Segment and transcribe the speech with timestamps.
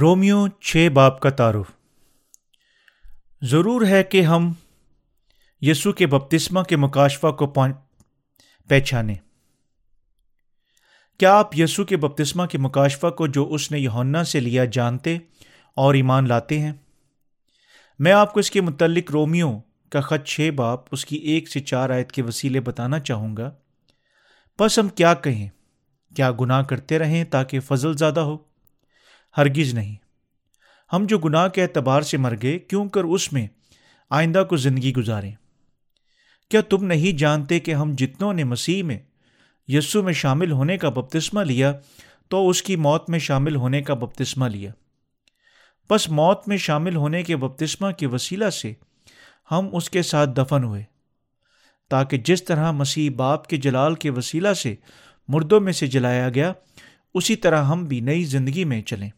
[0.00, 1.70] Romeo چھ باپ کا تعارف۔
[3.42, 4.52] ضرور ہے کہ ہم
[5.60, 7.54] یسو کے بپتسمہ کے مکاشفہ کو
[8.68, 9.14] پہچانیں۔
[11.18, 15.18] کیا آپ یسو کے بپتسمہ کے مکاشفہ کو جو اس نے یونا سے لیا جانتے
[15.74, 16.72] اور ایمان لاتے ہیں؟
[17.98, 19.58] میں آپ کو اس کے متعلق رومیو
[19.90, 23.50] کا خط چھ باپ اس کی ایک سے چار آیت کے وسیلے بتانا چاہوں گا۔
[24.58, 25.48] بس ہم کیا کہیں،
[26.16, 28.55] کیا گناہ کرتے رہیں تاکہ فضل زیادہ ہو؟
[29.36, 29.94] ہرگز نہیں۔
[30.92, 33.46] ہم جو گناہ کے اعتبار سے مر گئے، کیوں کر اس میں
[34.10, 35.32] آئندہ کو زندگی گزاریں؟
[36.50, 38.98] کیا تم نہیں جانتے کہ ہم جتنوں نے مسیح میں
[39.68, 41.72] یسو میں شامل ہونے کا بپتسمہ لیا،
[42.28, 44.70] تو اس کی موت میں شامل ہونے کا بپتسمہ لیا؟
[45.90, 48.72] بس موت میں شامل ہونے کے بپتسمہ کے وسیلہ سے
[49.50, 50.82] ہم اس کے ساتھ دفن ہوئے،
[51.88, 54.74] تاکہ جس طرح مسیح باپ کے جلال کے وسیلہ سے
[55.28, 56.52] مردوں میں سے جلایا گیا،
[57.14, 59.10] اسی طرح ہم بھی نئی زندگی میں چلیں۔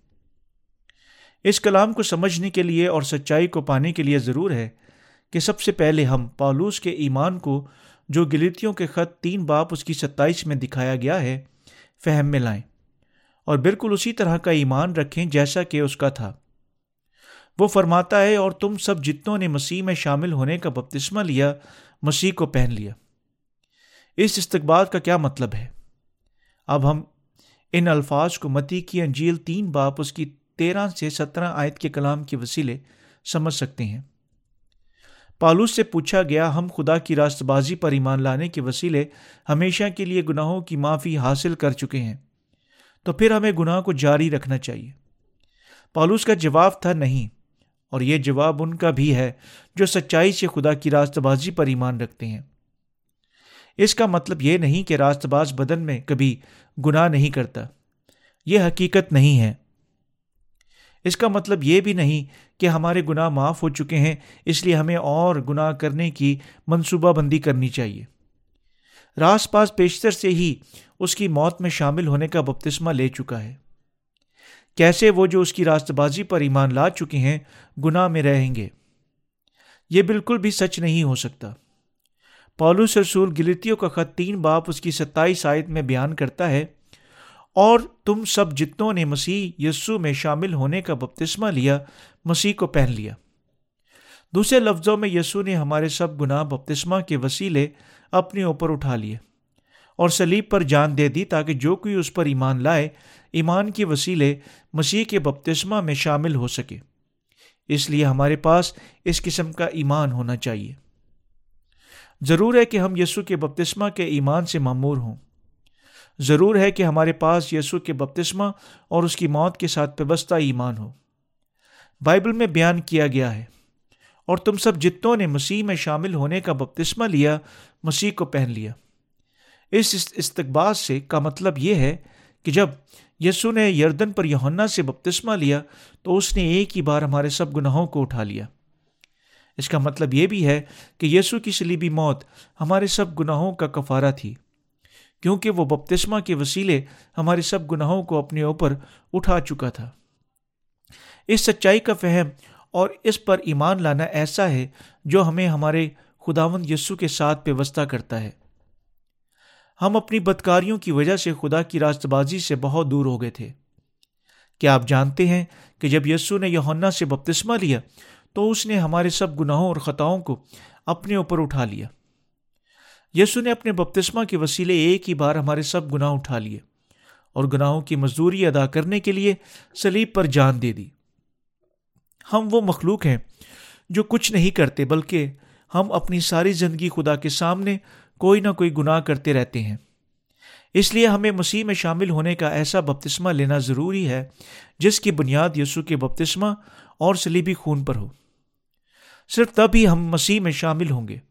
[1.45, 4.69] اس کلام کو سمجھنے کے لیے اور سچائی کو پانے کے لیے ضرور ہے
[5.33, 7.69] کہ سب سے پہلے ہم پالوس کے ایمان کو
[8.09, 11.45] جو گلیتیوں کے خط تین باپ اس کی ستائش میں دکھایا گیا ہے،
[12.05, 12.63] فہم میں لائیں۔
[13.45, 16.33] اور بالکل اسی طرح کا ایمان رکھیں جیسا کہ اس کا تھا۔
[17.59, 21.55] وہ فرماتا ہے، اور تم سب جتنوں نے مسیح میں شامل ہونے کا بپتسمہ لیا،
[22.03, 22.93] مسیح کو پہن لیا۔
[24.17, 25.67] اس استقبال کا کیا مطلب ہے؟
[26.67, 27.03] اب ہم
[27.73, 31.89] ان الفاظ کو متی کی انجیل تین باپ اس کی تیرہ سے سترہ آیت کے
[31.89, 32.79] کلام کے وسیلے
[33.27, 34.01] سمجھ سکتے ہیں۔
[35.41, 39.05] پالوس سے پوچھا گیا، ہم خدا کی راست بازی پر ایمان لانے کے وسیلے
[39.49, 42.17] ہمیشہ کے لیے گناہوں کی معافی حاصل کر چکے ہیں،
[43.07, 44.91] تو پھر ہمیں گناہ کو جاری رکھنا چاہیے۔
[45.95, 47.29] پالوس کا جواب تھا نہیں،
[47.93, 49.31] اور یہ جواب ان کا بھی ہے
[49.77, 52.41] جو سچائی سے خدا کی راست بازی پر ایمان رکھتے ہیں۔
[53.79, 56.35] اس کا مطلب یہ نہیں کہ راست باز بدن میں کبھی
[56.87, 57.65] گناہ نہیں کرتا،
[58.47, 59.55] یہ حقیقت نہیں ہے۔
[61.09, 62.25] اس کا مطلب یہ بھی نہیں
[62.61, 64.15] کہ ہمارے گناہ معاف ہو چکے ہیں،
[64.45, 66.37] اس لیے ہمیں اور گناہ کرنے کی
[66.67, 68.05] منصوبہ بندی کرنی چاہیے۔
[69.21, 70.55] راس پاس پیشتر سے ہی
[71.01, 73.55] اس کی موت میں شامل ہونے کا بپتسمہ لے چکا ہے۔
[74.77, 77.39] کیسے وہ جو اس کی راست بازی پر ایمان لا چکے ہیں،
[77.85, 78.69] گناہ میں رہیں گے؟
[79.91, 81.53] یہ بالکل بھی سچ نہیں ہو سکتا۔
[82.59, 86.65] پولوس رسول گلتیوں کا خط تین باپ اس کی ستائیس آیت میں بیان کرتا ہے
[87.55, 91.79] اور تم سب جتنوں نے مسیح یسو میں شامل ہونے کا بپتسمہ لیا،
[92.25, 93.15] مسیح کو پہن لیا۔
[94.35, 97.69] دوسرے لفظوں میں یسو نے ہمارے سب گناہ بپتسمہ کے وسیلے
[98.13, 99.17] اپنے اوپر اٹھا لیے
[99.97, 102.89] اور سلیب پر جان دے دی تاکہ جو کوئی اس پر ایمان لائے،
[103.33, 104.37] ایمان کے وسیلے
[104.73, 106.79] مسیح کے بپتسمہ میں شامل ہو سکے۔
[107.69, 108.73] اس لیے ہمارے پاس
[109.05, 110.73] اس قسم کا ایمان ہونا چاہیے۔
[112.21, 115.17] ضرور ہے کہ ہم یسو کے بپتسمہ کے ایمان سے معمور ہوں۔
[116.19, 118.45] ضرور ہے کہ ہمارے پاس یسو کے بپتسمہ
[118.89, 120.91] اور اس کی موت کے ساتھ پیوستہ ایمان ہو۔
[122.01, 123.45] بائبل میں بیان کیا گیا ہے،
[124.29, 127.39] اور تم سب جتوں نے مسیح میں شامل ہونے کا بپتسمہ لیا،
[127.83, 128.73] مسیح کو پہن لیا۔
[129.73, 131.97] اس استقبال سے کا مطلب یہ ہے
[132.47, 132.69] کہ جب
[133.21, 135.61] یسو نے یردن پر یونا سے بپتسمہ لیا،
[136.03, 138.47] تو اس نے ایک ہی بار ہمارے سب گناہوں کو اٹھا لیا۔
[139.59, 140.61] اس کا مطلب یہ بھی ہے
[140.99, 142.25] کہ یسو کی سلیبی موت
[142.61, 144.35] ہمارے سب گناہوں کا کفارہ تھی۔
[145.23, 146.85] کیونکہ وہ بپتسمہ کے وسیلے
[147.19, 148.75] ہمارے سب گناہوں کو اپنے اوپر
[149.13, 149.91] اٹھا چکا تھا۔
[151.29, 152.29] اس سچائی کا فہم
[152.71, 154.69] اور اس پر ایمان لانا ایسا ہے
[155.05, 155.89] جو ہمیں ہمارے
[156.27, 158.31] خداون یسو کے ساتھ پیوستہ کرتا ہے۔
[159.83, 163.31] ہم اپنی بدکاریوں کی وجہ سے خدا کی راست بازی سے بہت دور ہو گئے
[163.31, 163.49] تھے۔
[164.59, 165.45] کیا آپ جانتے ہیں
[165.79, 167.81] کہ جب یسو نے یونا سے بپتسمہ لیا
[168.33, 170.45] تو اس نے ہمارے سب گناہوں اور خطاؤں کو
[170.87, 171.89] اپنے اوپر اٹھا لیا؟
[173.19, 176.59] یسو نے اپنے بپتسمہ کے وسیلے ایک ہی بار ہمارے سب گناہ اٹھا لیے
[177.33, 179.35] اور گناہوں کی مزدوری ادا کرنے کے لیے
[179.75, 180.89] سلیب پر جان دے دی۔
[182.33, 183.17] ہم وہ مخلوق ہیں
[183.91, 185.27] جو کچھ نہیں کرتے بلکہ
[185.75, 187.79] ہم اپنی ساری زندگی خدا کے سامنے
[188.19, 189.77] کوئی نہ کوئی گناہ کرتے رہتے ہیں۔
[190.75, 194.29] اس لیے ہمیں مسیح میں شامل ہونے کا ایسا بپتسمہ لینا ضروری ہے
[194.79, 196.47] جس کی بنیاد یسو کے بپتسمہ
[196.99, 198.09] اور سلیبی خون پر ہو۔
[199.29, 201.28] صرف تب ہی ہم مسیح میں شامل ہوں گے۔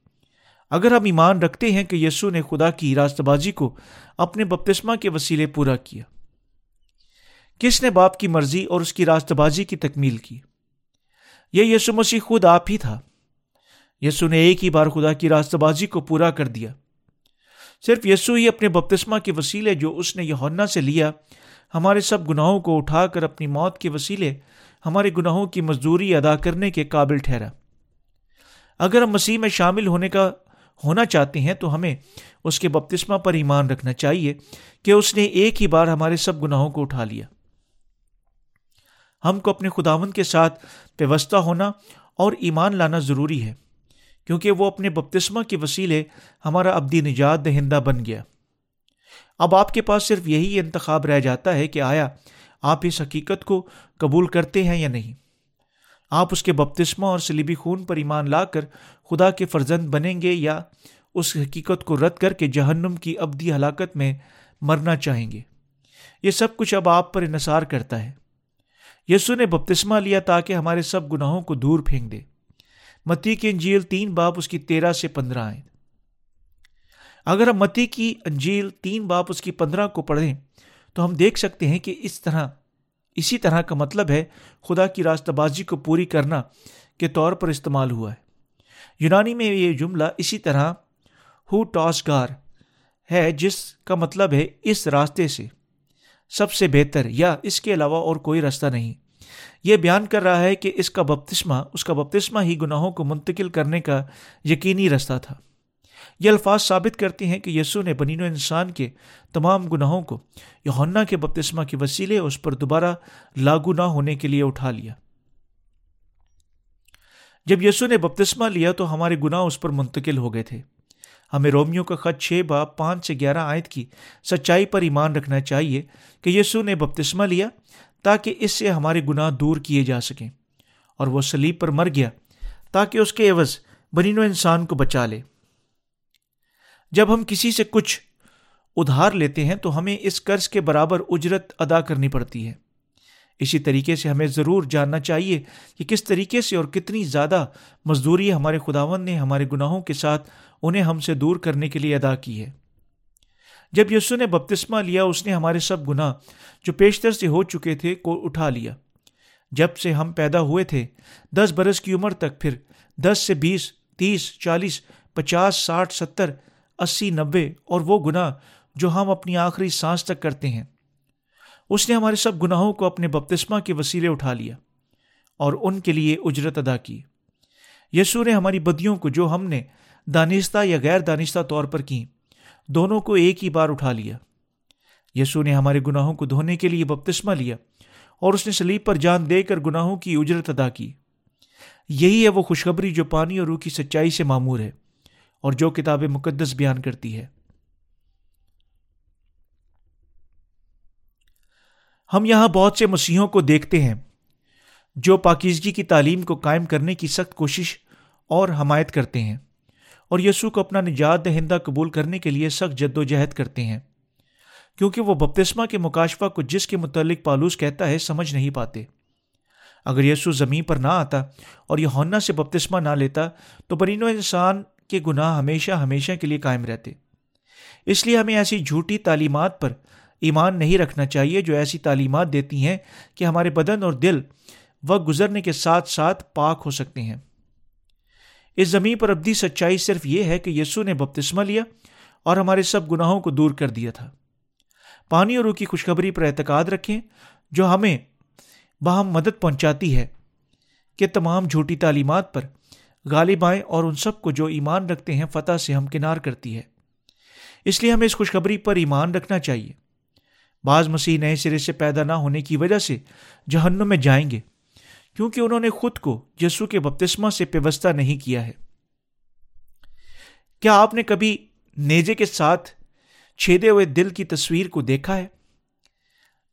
[0.69, 3.75] اگر ہم ایمان رکھتے ہیں کہ یسو نے خدا کی راست بازی کو
[4.17, 6.03] اپنے بپتسمہ کے وسیلے پورا کیا۔
[7.59, 10.39] کس نے باپ کی مرضی اور اس کی راست بازی کی تکمیل کی؟
[11.53, 12.99] یہ یسو مسیح خود آپ ہی تھا۔
[14.01, 16.73] یسو نے ایک ہی بار خدا کی راست بازی کو پورا کر دیا۔
[17.85, 21.11] صرف یسو ہی اپنے بپتسمہ کے وسیلے جو اس نے یونا سے لیا،
[21.73, 24.35] ہمارے سب گناہوں کو اٹھا کر اپنی موت کے وسیلے
[24.85, 27.47] ہمارے گناہوں کی مزدوری ادا کرنے کے قابل ٹھہرا۔
[28.79, 30.31] اگر ہم مسیح میں شامل ہونے کا
[30.83, 31.95] ہونا چاہتے ہیں، تو ہمیں
[32.43, 34.33] اس کے بپتسمہ پر ایمان رکھنا چاہیے
[34.83, 37.25] کہ اس نے ایک ہی بار ہمارے سب گناہوں کو اٹھا لیا۔
[39.23, 40.65] ہم کو اپنے خداون کے ساتھ
[40.97, 41.71] پیوستہ ہونا
[42.17, 43.53] اور ایمان لانا ضروری ہے،
[44.25, 46.03] کیونکہ وہ اپنے بپتسمہ کے وسیلے
[46.45, 48.23] ہمارا ابدی نجات دہندہ بن گیا۔
[49.39, 52.07] اب آپ کے پاس صرف یہی انتخاب رہ جاتا ہے کہ آیا
[52.61, 55.26] آپ اس حقیقت کو قبول کرتے ہیں یا نہیں۔
[56.11, 58.65] آپ اس کے بپتسمہ اور سلیبی خون پر ایمان لا کر
[59.09, 60.59] خدا کے فرزند بنیں گے یا
[61.15, 64.13] اس حقیقت کو رد کر کے جہنم کی ابدی ہلاکت میں
[64.61, 65.41] مرنا چاہیں گے؟
[66.23, 68.11] یہ سب کچھ اب آپ پر انحصار کرتا ہے۔
[69.07, 72.19] یسو نے بپتسمہ لیا تاکہ ہمارے سب گناہوں کو دور پھینک دے۔
[73.05, 75.61] متی کی انجیل تین باپ اس کی تیرہ سے پندرہ آئے
[77.25, 80.33] اگر ہم متی کی انجیل تین باپ اس کی پندرہ کو پڑھیں
[80.93, 82.47] تو ہم دیکھ سکتے ہیں کہ اس طرح
[83.17, 84.23] اسی طرح کا مطلب ہے
[84.67, 86.41] خدا کی راستہ بازی کو پوری کرنا
[86.97, 88.27] کے طور پر استعمال ہوا ہے۔
[88.99, 90.73] یونانی میں یہ جملہ اسی طرح
[91.51, 92.27] ہو ٹاس گار
[93.11, 95.45] ہے، جس کا مطلب ہے اس راستے سے
[96.29, 98.93] سب سے بہتر، یا اس کے علاوہ اور کوئی راستہ نہیں۔
[99.63, 103.03] یہ بیان کر رہا ہے کہ اس کا بپتسمہ، اس کا بپتسمہ ہی گناہوں کو
[103.03, 104.03] منتقل کرنے کا
[104.45, 105.35] یقینی رستہ تھا۔
[106.19, 108.89] یہ الفاظ ثابت کرتے ہیں کہ یسو نے بنین و انسان کے
[109.33, 110.19] تمام گناہوں کو
[110.65, 112.95] یونا کے بپتسمہ کے وسیلے اس پر دوبارہ
[113.37, 114.93] لاگو نہ ہونے کے لیے اٹھا لیا۔
[117.45, 120.61] جب یسو نے بپتسمہ لیا تو ہمارے گناہ اس پر منتقل ہو گئے تھے۔
[121.33, 123.85] ہمیں رومیو کا خط چھ باپ پانچ سے گیارہ آیت کی
[124.23, 125.81] سچائی پر ایمان رکھنا چاہیے
[126.21, 127.47] کہ یسو نے بپتسمہ لیا
[128.03, 130.29] تاکہ اس سے ہمارے گناہ دور کیے جا سکیں
[130.97, 132.09] اور وہ سلیب پر مر گیا
[132.71, 133.57] تاکہ اس کے عوض
[133.93, 135.21] بنین و انسان کو بچا لے۔
[136.91, 137.99] جب ہم کسی سے کچھ
[138.75, 142.53] ادھار لیتے ہیں تو ہمیں اس قرض کے برابر اجرت ادا کرنی پڑتی ہے۔
[143.39, 145.43] اسی طریقے سے ہمیں ضرور جاننا چاہیے
[145.77, 147.45] کہ کس طریقے سے اور کتنی زیادہ
[147.85, 150.29] مزدوری ہمارے خداون نے ہمارے گناہوں کے ساتھ
[150.61, 152.51] انہیں ہم سے دور کرنے کے لیے ادا کی ہے۔
[153.71, 156.13] جب یسو نے بپتسمہ لیا، اس نے ہمارے سب گناہ
[156.63, 158.75] جو پیشتر سے ہو چکے تھے کو اٹھا لیا۔
[159.51, 160.85] جب سے ہم پیدا ہوئے تھے،
[161.31, 162.53] دس برس کی عمر تک، پھر
[162.97, 164.81] دس سے بیس، تیس، چالیس،
[165.13, 166.31] پچاس، ساٹھ، ستر
[166.77, 168.33] اسی نبے اور وہ گناہ
[168.75, 170.63] جو ہم اپنی آخری سانس تک کرتے ہیں۔
[171.69, 174.55] اس نے ہمارے سب گناہوں کو اپنے بپتسمہ کے وسیلے اٹھا لیا
[175.39, 177.01] اور ان کے لیے اجرت ادا کی۔
[177.91, 179.63] یسو نے ہماری بدیوں کو جو ہم نے
[180.05, 182.05] دانستہ یا غیر دانستہ طور پر کی
[182.67, 184.17] دونوں کو ایک ہی بار اٹھا لیا۔
[185.15, 187.55] یسو نے ہمارے گناہوں کو دھونے کے لیے بپتسمہ لیا
[188.21, 190.93] اور اس نے سلیب پر جان دے کر گناہوں کی اجرت ادا کی۔
[191.89, 194.71] یہی ہے وہ خوشخبری جو پانی اور روح کی سچائی سے معمور ہے۔
[195.43, 197.25] اور جو کتاب مقدس بیان کرتی ہے۔
[202.13, 203.93] ہم یہاں بہت سے مسیحوں کو دیکھتے ہیں
[204.95, 207.77] جو پاکیزگی کی تعلیم کو قائم کرنے کی سخت کوشش
[208.29, 209.37] اور حمایت کرتے ہیں
[210.07, 213.65] اور یسوع کو اپنا نجات دہندہ قبول کرنے کے لیے سخت جد و جہد کرتے
[213.65, 213.79] ہیں،
[214.77, 218.83] کیونکہ وہ بپتسمہ کے مکاشفہ کو جس کے متعلق پالوس کہتا ہے سمجھ نہیں پاتے۔
[219.85, 221.23] اگر یسوع زمین پر نہ آتا
[221.67, 223.27] اور یہ ہونا سے بپتسمہ نہ لیتا
[223.67, 226.91] تو برین و انسان کے گناہ ہمیشہ ہمیشہ کے لیے قائم رہتے۔
[227.85, 229.73] اس لیے ہمیں ایسی جھوٹی تعلیمات پر
[230.21, 232.77] ایمان نہیں رکھنا چاہیے جو ایسی تعلیمات دیتی ہیں
[233.15, 234.21] کہ ہمارے بدن اور دل
[234.87, 237.15] وقت گزرنے کے ساتھ ساتھ پاک ہو سکتے ہیں۔
[238.55, 241.63] اس زمین پر ابدی سچائی صرف یہ ہے کہ یسو نے بپتسمہ لیا
[242.23, 244.11] اور ہمارے سب گناہوں کو دور کر دیا تھا۔
[245.09, 247.01] پانی اور روح کی خوشخبری پر اعتقاد رکھیں
[247.51, 247.97] جو ہمیں
[248.81, 250.07] باہم مدد پہنچاتی ہے
[250.97, 252.41] کہ تمام جھوٹی تعلیمات پر
[253.11, 256.57] غالب آئیں اور ان سب کو جو ایمان رکھتے ہیں فتح سے ہم کنار کرتی
[256.57, 256.61] ہے۔
[257.65, 259.73] اس لیے ہمیں اس خوشخبری پر ایمان رکھنا چاہیے۔
[260.63, 262.97] بعض مسیح نئے سرے سے پیدا نہ ہونے کی وجہ سے
[263.49, 264.39] جہنم میں جائیں گے،
[265.15, 268.51] کیونکہ انہوں نے خود کو یسو کے بپتسمہ سے پیوستہ نہیں کیا ہے۔
[270.59, 271.37] کیا آپ نے کبھی
[271.77, 272.71] نیجے کے ساتھ
[273.37, 275.27] چھیدے ہوئے دل کی تصویر کو دیکھا ہے؟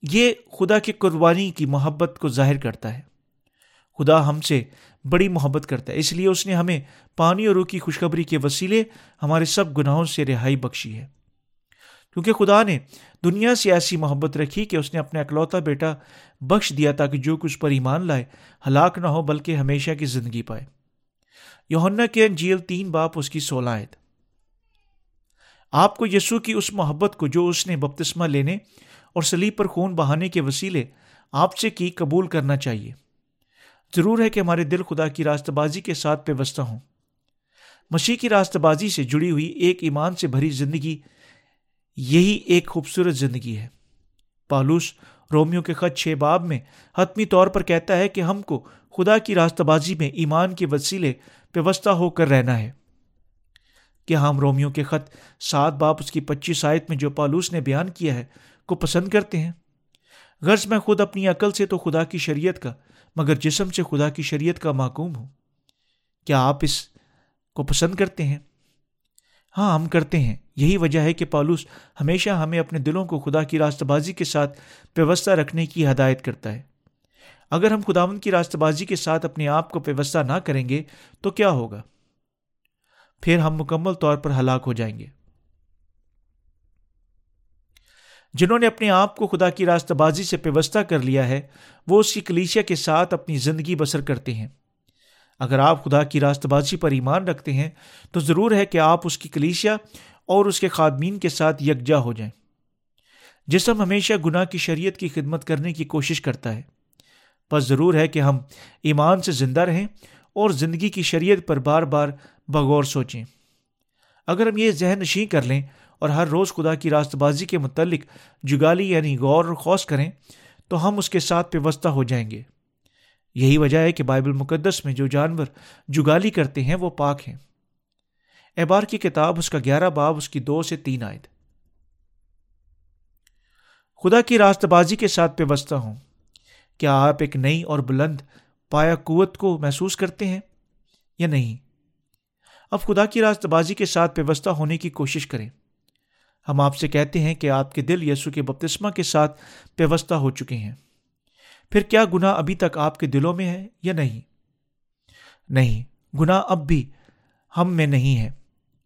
[0.02, 3.00] یہ خدا کی قربانی کی محبت کو ظاہر کرتا ہے۔
[3.98, 4.64] خدا ہم سے
[5.04, 6.80] بڑی محبت کرتا ہے۔ اس لیے اس نے ہمیں
[7.16, 8.82] پانی اور روح کی خوشخبری کے وسیلے
[9.22, 11.06] ہمارے سب گناہوں سے رہائی بخشی ہے۔
[12.12, 12.78] کیونکہ خدا نے
[13.24, 15.94] دنیا سے ایسی محبت رکھی کہ اس نے اپنا اکلوتا بیٹا
[16.40, 18.24] بخش دیا تاکہ جو کچھ پر ایمان لائے،
[18.66, 20.64] ہلاک نہ ہو، بلکہ ہمیشہ کی زندگی پائے۔
[21.70, 23.96] یونا کے انجیل تین باپ اس کی سولہ آیت۔
[25.72, 28.54] آپ کو یسو کی اس محبت کو جو اس نے بپتسمہ لینے
[29.12, 30.84] اور سلیب پر خون بہانے کے وسیلے
[31.32, 33.03] آپ سے کی قبول کرنا چاہیے۔
[33.96, 36.78] ضرور ہے کہ ہمارے دل خدا کی راست بازی کے ساتھ پیوستہ ہوں۔
[37.90, 40.98] مسیح کی راست بازی سے جڑی ہوئی ایک ایمان سے بھری زندگی،
[41.96, 43.68] یہی ایک خوبصورت زندگی ہے۔
[44.48, 44.92] پالوس
[45.32, 46.60] رومیو کے خط چھ باب میں
[46.98, 50.66] حتمی طور پر کہتا ہے کہ ہم کو خدا کی راستہ بازی میں ایمان کے
[50.66, 51.12] وسیلے
[51.52, 52.70] پیوستہ ہو کر رہنا ہے۔
[54.06, 57.60] کیا ہم رومیو کے خط سات باپ اس کی پچیس آیت میں جو پالوس نے
[57.60, 58.24] بیان کیا ہے
[58.66, 59.52] کو پسند کرتے ہیں۔
[60.42, 62.74] غرض میں خود اپنی عقل سے تو خدا کی شریعت کا،
[63.16, 65.26] مگر جسم سے خدا کی شریعت کا معقوم ہوں۔
[66.24, 66.88] کیا آپ اس
[67.54, 68.38] کو پسند کرتے ہیں؟
[69.58, 71.66] ہاں ہم کرتے ہیں۔ یہی وجہ ہے کہ پالوس
[72.00, 74.60] ہمیشہ ہمیں اپنے دلوں کو خدا کی راستہ بازی کے ساتھ
[74.94, 76.62] پیوستہ رکھنے کی ہدایت کرتا ہے۔
[77.50, 80.82] اگر ہم خداون کی راستہ بازی کے ساتھ اپنے آپ کو پیوستہ نہ کریں گے
[81.20, 81.82] تو کیا ہوگا؟
[83.22, 85.06] پھر ہم مکمل طور پر ہلاک ہو جائیں گے۔
[88.34, 91.40] جنہوں نے اپنے آپ کو خدا کی راستہ بازی سے پیوستہ کر لیا ہے،
[91.86, 94.48] وہ اس کی کلیشیا کے ساتھ اپنی زندگی بسر کرتے ہیں۔
[95.38, 97.70] اگر آپ خدا کی راست بازی پر ایمان رکھتے ہیں،
[98.12, 99.74] تو ضرور ہے کہ آپ اس کی کلیشیا
[100.26, 102.30] اور اس کے خادمین کے ساتھ یکجا ہو جائیں۔
[103.46, 106.62] جسم ہمیشہ گناہ کی شریعت کی خدمت کرنے کی کوشش کرتا ہے۔
[107.52, 108.38] بس ضرور ہے کہ ہم
[108.82, 109.86] ایمان سے زندہ رہیں
[110.32, 112.08] اور زندگی کی شریعت پر بار بار
[112.48, 113.24] بغور سوچیں۔
[114.26, 115.62] اگر ہم یہ ذہن نشیں کر لیں
[116.04, 118.00] اور ہر روز خدا کی راست بازی کے متعلق
[118.42, 120.10] جگالی یعنی غور و خوص کریں
[120.68, 122.42] تو ہم اس کے ساتھ پیوستہ ہو جائیں گے۔
[123.34, 125.46] یہی وجہ ہے کہ بائبل مقدس میں جو جانور
[125.88, 127.36] جگالی کرتے ہیں وہ پاک ہیں۔
[128.56, 131.18] احبار کی کتاب اس کا گیارہ باب اس کی دو سے تین آئے
[134.02, 135.94] خدا کی راست بازی کے ساتھ پیوستہ ہوں۔
[136.78, 138.20] کیا آپ ایک نئی اور بلند
[138.70, 140.40] پایا قوت کو محسوس کرتے ہیں
[141.18, 141.56] یا نہیں؟
[142.70, 145.50] اب خدا کی راست بازی کے ساتھ پیوستہ ہونے کی کوشش کریں۔
[146.48, 149.42] ہم آپ سے کہتے ہیں کہ آپ کے دل یسو کے بپتسمہ کے ساتھ
[149.76, 150.72] پیوستہ ہو چکے ہیں۔
[151.70, 154.20] پھر کیا گناہ ابھی تک آپ کے دلوں میں ہے یا نہیں؟
[155.48, 155.82] نہیں،
[156.16, 156.90] گناہ اب بھی
[157.56, 158.30] ہم میں نہیں ہے۔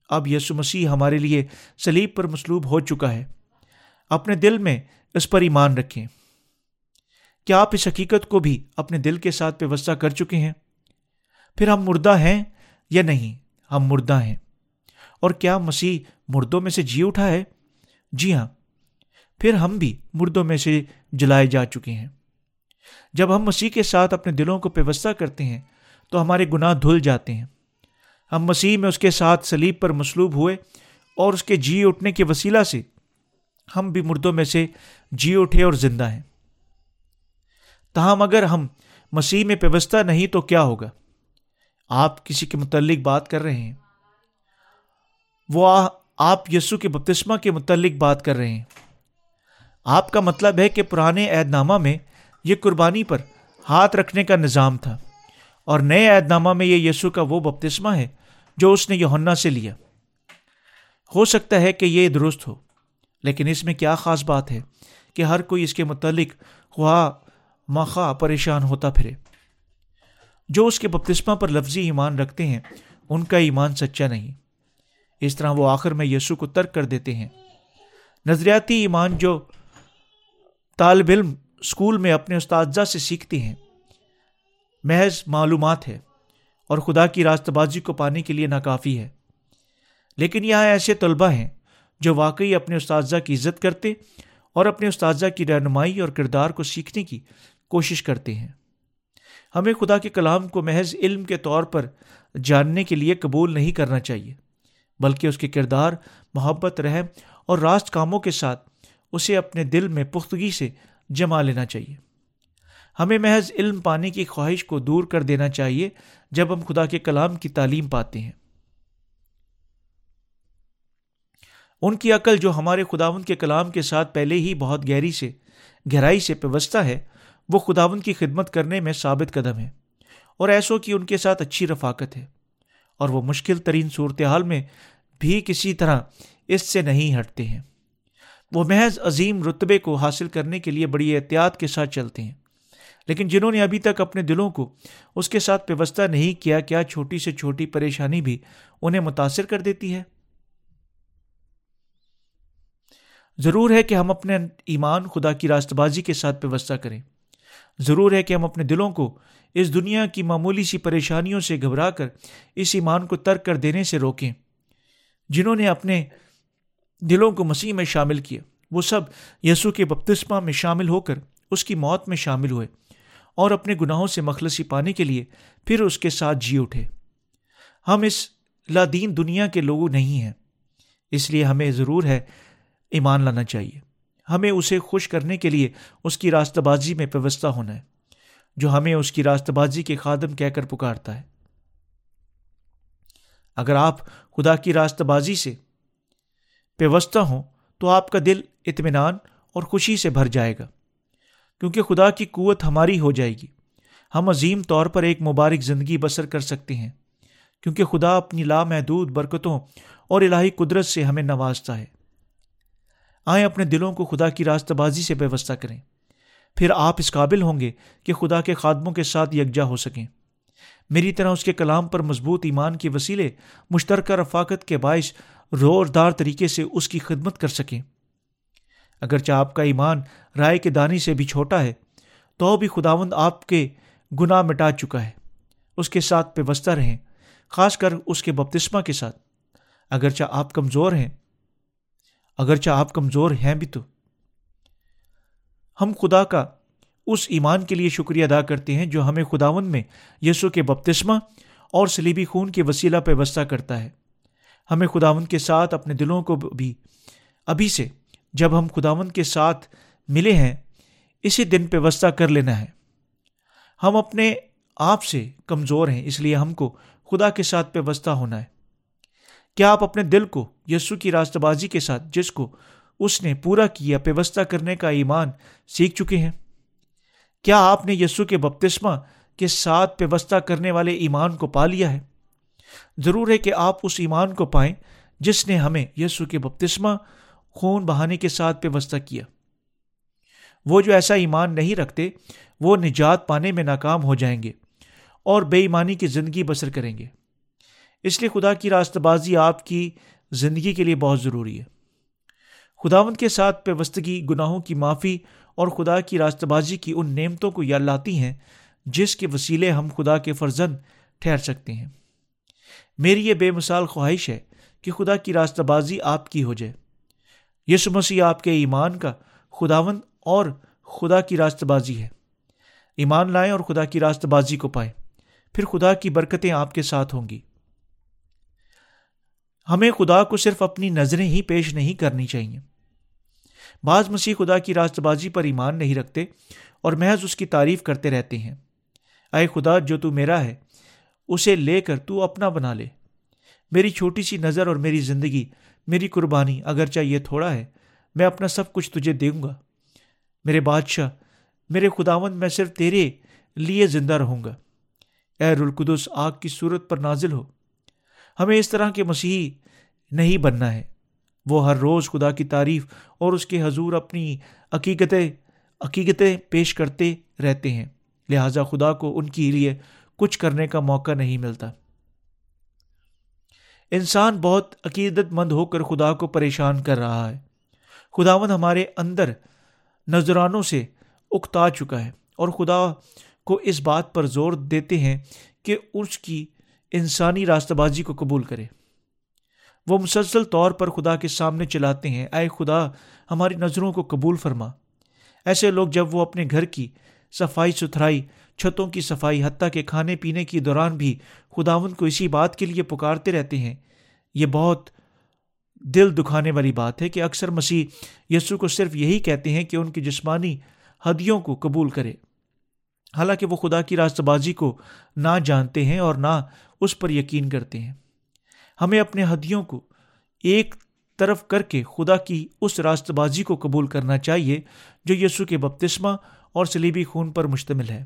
[0.09, 1.47] اب یسو مسیح ہمارے لیے
[1.79, 3.25] سلیب پر مسلوب ہو چکا ہے۔
[4.11, 4.81] اپنے دل میں
[5.15, 6.07] اس پر ایمان رکھیں۔
[7.47, 10.53] کیا آپ اس حقیقت کو بھی اپنے دل کے ساتھ پیوستہ کر چکے ہیں؟
[11.57, 12.45] پھر ہم مردہ ہیں
[12.91, 13.39] یا نہیں؟
[13.75, 14.37] ہم مردہ ہیں۔
[15.21, 15.99] اور کیا مسیح
[16.29, 17.45] مردوں میں سے جی اٹھا ہے؟
[18.13, 18.47] جی ہاں۔
[19.39, 20.83] پھر ہم بھی مردوں میں سے
[21.13, 22.07] جلائے جا چکے ہیں۔
[23.13, 25.61] جب ہم مسیح کے ساتھ اپنے دلوں کو پیوستہ کرتے ہیں،
[26.11, 27.45] تو ہمارے گناہ دھل جاتے ہیں۔
[28.33, 30.57] ہم مسیح میں اس کے ساتھ سلیب پر مصلوب ہوئے
[31.17, 32.83] اور اس کے جی اٹھنے کے وسیلہ سے
[33.77, 34.67] ہم بھی مردوں میں سے
[35.13, 36.23] جی اٹھے اور زندہ ہیں۔
[37.93, 38.67] تاہم اگر ہم
[39.13, 40.91] مسیح میں پیوستہ نہیں تو کیا ہوگا؟
[41.89, 43.75] آپ کسی کے متعلق بات کر رہے ہیں۔
[45.49, 45.89] وہ
[46.19, 48.63] آپ یسو کے بپتسمہ کے متعلق بات کر رہے ہیں۔
[49.85, 51.99] آپ کا مطلب ہے کہ پرانے عہد نامہ میں
[52.45, 53.19] یہ قربانی پر
[53.69, 54.99] ہاتھ رکھنے کا نظام تھا
[55.65, 58.09] اور نئے عہد نامہ میں یہ یسو کا وہ بپتسمہ ہے
[58.57, 59.75] جو اس نے یوہنا سے لیا۔
[61.15, 62.55] ہو سکتا ہے کہ یہ درست ہو،
[63.23, 64.61] لیکن اس میں کیا خاص بات ہے
[65.15, 67.11] کہ ہر کوئی اس کے متعلق خواہ
[67.69, 69.11] مخواہ پریشان ہوتا پھرے۔
[70.49, 72.61] جو اس کے بپتسمہ پر لفظی ایمان رکھتے ہیں،
[73.09, 74.48] ان کا ایمان سچا نہیں۔
[75.21, 77.29] اس طرح وہ آخر میں یسو کو ترک کر دیتے ہیں۔
[78.27, 79.45] نظریاتی ایمان جو
[80.79, 83.55] طالب علم اسکول میں اپنے استاذہ سے سیکھتے ہیں،
[84.85, 85.99] محض معلومات ہے
[86.67, 89.09] اور خدا کی راست بازی کو پانے کے لیے ناکافی ہے۔
[90.17, 91.49] لیکن یہاں ایسے طلبہ ہیں
[92.01, 93.93] جو واقعی اپنے استاذہ کی عزت کرتے
[94.53, 97.21] اور اپنے استاذہ کی رہنمائی اور کردار کو سیکھنے کی
[97.69, 98.49] کوشش کرتے ہیں۔
[99.55, 101.87] ہمیں خدا کے کلام کو محض علم کے طور پر
[102.45, 104.35] جاننے کے لیے قبول نہیں کرنا چاہیے۔
[105.01, 105.93] بلکہ اس کے کردار،
[106.35, 107.05] محبت، رحم
[107.47, 108.71] اور راست کاموں کے ساتھ
[109.13, 110.69] اسے اپنے دل میں پختگی سے
[111.09, 111.95] جما لینا چاہیے۔
[112.99, 115.89] ہمیں محض علم پانے کی خواہش کو دور کر دینا چاہیے
[116.31, 118.33] جب ہم خدا کے کلام کی تعلیم پاتے ہیں۔
[121.83, 125.31] ان کی عقل جو ہمارے خداون کے کلام کے ساتھ پہلے ہی بہت گہری سے،
[125.93, 127.05] گہرائی سے پیوستہ ہے،
[127.49, 129.71] وہ خداون کی خدمت کرنے میں ثابت قدم ہے
[130.37, 132.38] اور ایسو کی ان کے ساتھ اچھی رفاقت ہے۔
[132.99, 134.63] اور وہ مشکل ترین صورتحال میں
[135.19, 136.01] بھی کسی طرح
[136.49, 137.61] اس سے نہیں ہٹتے ہیں۔
[138.53, 142.33] وہ محض عظیم رتبے کو حاصل کرنے کے لیے بڑی احتیاط کے ساتھ چلتے ہیں۔
[143.07, 144.75] لیکن جنہوں نے ابھی تک اپنے دلوں کو
[145.17, 148.39] اس کے ساتھ پیوستہ نہیں کیا کیا چھوٹی سے چھوٹی پریشانی بھی
[148.83, 150.03] انہیں متاثر کر دیتی ہے؟
[153.39, 154.37] ضرور ہے کہ ہم اپنے
[154.67, 157.01] ایمان خدا کی راست بازی کے ساتھ پیوستہ کریں۔
[157.79, 159.19] ضرور ہے کہ ہم اپنے دلوں کو
[159.55, 162.09] اس دنیا کی معمولی سی پریشانیوں سے گھبرا کر
[162.57, 164.33] اس ایمان کو ترک کر دینے سے روکیں۔
[165.31, 166.05] جنہوں نے اپنے
[167.01, 169.01] دلوں کو مسیح میں شامل کیا، وہ سب
[169.43, 171.19] یسو کے بپتسمہ میں شامل ہو کر
[171.51, 172.67] اس کی موت میں شامل ہوئے
[173.35, 175.25] اور اپنے گناہوں سے مخلصی پانے کے لیے
[175.67, 176.85] پھر اس کے ساتھ جی اٹھے۔
[177.87, 178.29] ہم اس
[178.69, 180.33] لادین دنیا کے لوگ نہیں ہیں،
[181.11, 182.21] اس لیے ہمیں ضرور ہے
[182.93, 183.88] ایمان لانا چاہیے۔
[184.31, 185.71] ہمیں اسے خوش کرنے کے لیے
[186.05, 187.81] اس کی راستہ بازی میں پیوستہ ہونا ہے،
[188.57, 191.23] جو ہمیں اس کی راست بازی کے خادم کہہ کر پکارتا ہے۔
[193.57, 194.07] اگر آپ
[194.37, 195.55] خدا کی راست بازی سے
[196.79, 197.43] پیوستہ ہوں،
[197.81, 199.17] تو آپ کا دل اطمینان
[199.55, 200.67] اور خوشی سے بھر جائے گا،
[201.61, 203.47] کیونکہ خدا کی قوت ہماری ہو جائے گی۔
[204.15, 206.91] ہم عظیم طور پر ایک مبارک زندگی بسر کر سکتے ہیں،
[207.63, 209.59] کیونکہ خدا اپنی لامحدود برکتوں
[210.09, 211.98] اور الہی قدرت سے ہمیں نوازتا ہے۔
[213.29, 215.81] آئیں اپنے دلوں کو خدا کی راستہ بازی سے ویوستہ کریں۔
[216.57, 217.71] پھر آپ اس قابل ہوں گے
[218.05, 220.07] کہ خدا کے خادموں کے ساتھ یکجا ہو سکیں۔
[220.91, 223.31] میری طرح اس کے کلام پر مضبوط ایمان کے وسیلے،
[223.71, 225.13] مشترکہ رفاقت کے باعث
[225.53, 227.83] روزدار طریقے سے اس کی خدمت کر سکیں۔
[229.01, 230.03] اگرچہ آپ کا ایمان
[230.39, 231.73] رائے کے دانی سے بھی چھوٹا ہے،
[232.37, 233.69] تو بھی خداوند آپ کے
[234.21, 235.11] گناہ مٹا چکا ہے۔
[235.77, 236.97] اس کے ساتھ پیوستہ رہیں،
[237.49, 239.19] خاص کر اس کے بپتسمہ کے ساتھ۔
[239.91, 241.09] اگرچہ آپ کمزور ہیں
[242.39, 243.81] اگرچہ آپ کمزور ہیں بھی تو۔
[245.81, 246.47] ہم خدا کا
[247.07, 249.83] اس ایمان کے لیے شکریہ ادا کرتے ہیں جو ہمیں خداون میں
[250.23, 251.13] یسو کے بپتسمہ
[251.73, 253.89] اور سلیبی خون کے وسیلہ پیوستہ کرتا ہے۔
[254.71, 256.75] ہمیں خداون کے ساتھ اپنے دلوں کو بھی
[257.47, 257.89] ابھی سے
[258.33, 259.67] جب ہم خداون کے ساتھ
[260.09, 260.55] ملے ہیں،
[261.23, 262.67] اسی دن پیوستہ کر لینا ہے۔
[263.83, 264.35] ہم اپنے
[264.77, 266.77] آپ سے کمزور ہیں، اس لیے ہم کو
[267.11, 268.58] خدا کے ساتھ پیوستہ ہونا ہے۔
[269.59, 272.57] کیا آپ اپنے دل کو یسو کی راستہ بازی کے ساتھ، جس کو
[273.01, 275.31] اس نے پورا کیا، پیوستہ کرنے کا ایمان
[275.69, 276.31] سیکھ چکے ہیں؟
[277.43, 278.91] کیا آپ نے یسو کے بپتسمہ
[279.37, 282.01] کے ساتھ پیوستہ کرنے والے ایمان کو پا لیا ہے؟
[282.99, 284.75] ضرور ہے کہ آپ اس ایمان کو پائیں
[285.21, 286.89] جس نے ہمیں یسو کے بپتسمہ
[287.51, 289.25] خون بہانے کے ساتھ پیوستہ کیا۔
[290.67, 292.11] وہ جو ایسا ایمان نہیں رکھتے،
[292.61, 294.53] وہ نجات پانے میں ناکام ہو جائیں گے
[295.23, 297.18] اور بے ایمانی کی زندگی بسر کریں گے۔
[298.03, 299.91] اس لیے خدا کی راست بازی آپ کی
[300.33, 301.65] زندگی کے لیے بہت ضروری ہے۔
[302.85, 305.19] خداون کے ساتھ پیوستگی، گناہوں کی معافی
[305.55, 308.35] اور خدا کی راست بازی کی ان نعمتوں کو یا لاتی ہیں
[308.87, 310.77] جس کے وسیلے ہم خدا کے فرزند
[311.19, 311.89] ٹھہر سکتے ہیں۔
[312.99, 314.39] میری یہ بے مثال خواہش ہے
[314.83, 316.73] کہ خدا کی راستہ بازی آپ کی ہو جائے۔
[317.67, 319.13] یسو مسیح آپ کے ایمان کا
[319.61, 320.47] خداون اور
[320.83, 322.09] خدا کی راست بازی ہے۔
[322.97, 324.93] ایمان لائیں اور خدا کی راست بازی کو پائیں۔
[325.55, 327.41] پھر خدا کی برکتیں آپ کے ساتھ ہوں گی۔
[329.69, 332.59] ہمیں خدا کو صرف اپنی نظریں ہی پیش نہیں کرنی چاہیے۔
[333.83, 336.25] بعض مسیح خدا کی راست بازی پر ایمان نہیں رکھتے
[336.81, 338.55] اور محض اس کی تعریف کرتے رہتے ہیں۔
[339.33, 340.55] اے خدا، جو تو میرا ہے،
[341.29, 342.87] اسے لے کر تو اپنا بنا لے۔
[343.71, 345.45] میری چھوٹی سی نظر اور میری زندگی،
[345.87, 347.65] میری قربانی اگرچہ یہ تھوڑا ہے،
[348.15, 349.55] میں اپنا سب کچھ تجھے دوں گا۔
[350.45, 351.11] میرے بادشاہ،
[351.69, 353.11] میرے خداون میں صرف تیرے
[353.57, 354.55] لیے زندہ رہوں گا۔
[355.41, 357.58] اے رلقدس آگ کی صورت پر نازل ہو۔
[358.39, 359.51] ہمیں اس طرح کے مسیحی
[360.11, 360.83] نہیں بننا ہے۔
[361.47, 362.87] وہ ہر روز خدا کی تعریف
[363.19, 364.37] اور اس کے حضور اپنی
[364.73, 365.31] عقیقتیں
[365.81, 367.87] عقیقتیں پیش کرتے رہتے ہیں۔
[368.29, 369.79] لہٰذا خدا کو ان کے لیے
[370.17, 371.71] کچھ کرنے کا موقع نہیں ملتا۔
[373.91, 377.39] انسان بہت عقیدت مند ہو کر خدا کو پریشان کر رہا ہے۔
[378.17, 379.33] خداون ہمارے اندر
[380.09, 380.85] نذرانوں سے
[381.31, 382.93] اکتا چکا ہے اور خدا
[383.47, 385.19] کو اس بات پر زور دیتے ہیں
[385.63, 386.47] کہ اس کی
[386.93, 388.65] انسانی راستہ بازی کو قبول کرے۔
[389.87, 392.87] وہ مسلسل طور پر خدا کے سامنے چلاتے ہیں۔ اے خدا،
[393.31, 394.71] ہماری نظروں کو قبول فرما۔
[395.45, 396.89] ایسے لوگ جب وہ اپنے گھر کی
[397.33, 398.23] صفائی ستھرائی،
[398.57, 401.19] چھتوں کی صفائی، حتیٰ کے کھانے پینے کے دوران بھی
[401.57, 403.75] خداون کو اسی بات کے لیے پکارتے رہتے ہیں،
[404.35, 404.91] یہ بہت
[405.75, 407.85] دل دکھانے والی بات ہے کہ اکثر مسیح
[408.31, 410.57] یسو کو صرف یہی کہتے ہیں کہ ان کی جسمانی
[411.11, 412.13] ہدیوں کو قبول کرے۔
[413.19, 414.79] حالانکہ وہ خدا کی راست بازی کو
[415.17, 416.41] نہ جانتے ہیں اور نہ
[416.81, 417.93] اس پر یقین کرتے ہیں۔
[418.81, 419.81] ہمیں اپنے ہدیوں کو
[420.45, 420.75] ایک
[421.19, 424.61] طرف کر کے خدا کی اس راست بازی کو قبول کرنا چاہیے
[425.05, 426.09] جو یسو کے بپتسمہ
[426.53, 428.05] اور سلیبی خون پر مشتمل ہے۔